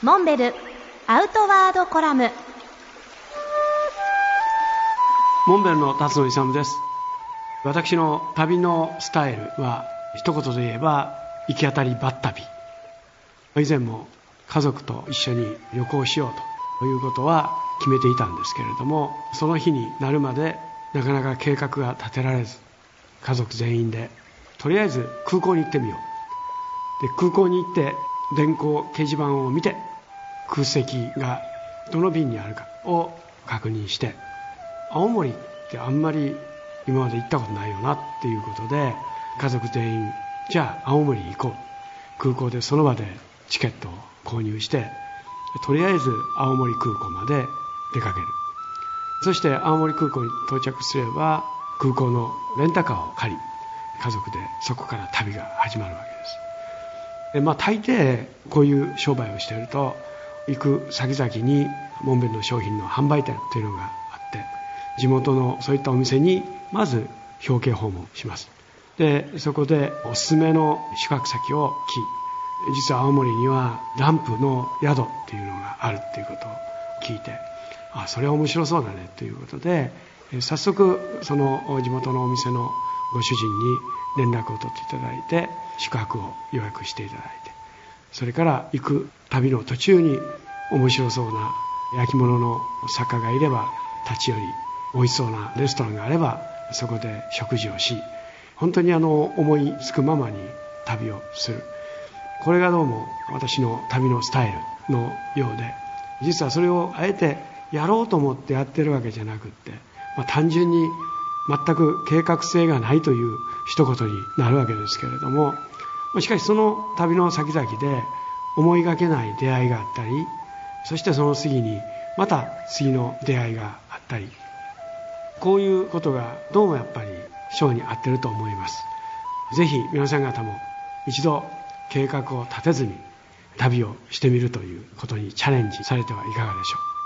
[0.00, 0.54] モンベル
[1.08, 2.30] アウトワードコラム。
[5.48, 6.70] モンベルの辰野勇です。
[7.64, 12.42] 私の旅のスタイルは一言で言えば行き当たりばったび
[13.60, 14.06] 以前も
[14.46, 16.30] 家族と一緒に旅行しよう
[16.78, 20.56] ということは決めていたんですけれどもその日になるまで
[20.94, 22.56] なかなか計画が立てられず
[23.22, 24.10] 家族全員で
[24.58, 27.02] とりあえず空港に行ってみよう。
[27.02, 27.94] で空港に行って
[28.36, 29.76] 電光掲示板を見て
[30.48, 31.40] 空席が
[31.92, 33.10] どの便にあるかを
[33.46, 34.14] 確認して
[34.90, 35.34] 青森っ
[35.70, 36.34] てあんまり
[36.86, 38.94] 今まで行ったことないよなっていうことで
[39.40, 40.12] 家族全員
[40.50, 41.52] じゃあ青森行こう
[42.18, 43.04] 空港でその場で
[43.48, 43.92] チケットを
[44.24, 44.86] 購入して
[45.66, 47.46] とりあえず青森空港まで
[47.94, 48.26] 出かける。
[49.20, 51.44] そして青森空港に到着すれば
[51.80, 53.38] 空港のレンタカーを借り
[54.00, 56.47] 家族でそこから旅が始まるわけです。
[57.42, 59.96] まあ大抵こういう商売をしていると
[60.48, 61.66] 行く先々に
[62.02, 63.86] モンベルの商品の販売店というのがあ
[64.28, 64.44] って
[64.98, 67.06] 地元のそういったお店にまず
[67.48, 68.50] 表敬訪問します。
[68.98, 76.52] でそこでおすすめの宿泊先を聞き実は青森にはランプの宿っていうのがあるっていうことを
[77.06, 77.32] 聞いて
[77.92, 79.92] あそれは面白そうだねということで
[80.40, 82.70] 早速その地元のお店の
[83.14, 83.78] ご主人に
[84.16, 87.52] 連絡を取っていただいて宿泊を予約していただいて
[88.12, 90.18] それから行く旅の途中に
[90.72, 91.50] 面白そうな
[91.96, 93.68] 焼き物の作家がいれば
[94.08, 94.42] 立ち寄り
[94.94, 96.42] 美味しそうなレストランがあれば
[96.72, 97.94] そこで食事をし
[98.56, 100.36] 本当にあの思いつくままに
[100.86, 101.62] 旅をする。
[102.40, 104.52] これがどうも私の旅のスタイ
[104.88, 105.74] ルのようで
[106.22, 107.36] 実はそれをあえて
[107.72, 109.72] やろうと思ってやってるわけじゃなくって、
[110.16, 110.88] まあ、単純に
[111.48, 115.54] 全く計画性がないという一言になるわけですけれども
[116.20, 118.02] しかしその旅の先々で
[118.56, 120.10] 思いがけない出会いがあったり
[120.84, 121.80] そしてその次に
[122.16, 124.28] また次の出会いがあったり
[125.40, 127.08] こういうことがどうもやっぱり
[127.58, 128.84] 章に合ってると思います。
[129.56, 130.58] ぜひ皆さん方も
[131.06, 131.44] 一度
[131.90, 132.92] 計画を立てずに
[133.56, 136.97] 旅をしてみるということにチャレンジされてはいかがでしょう。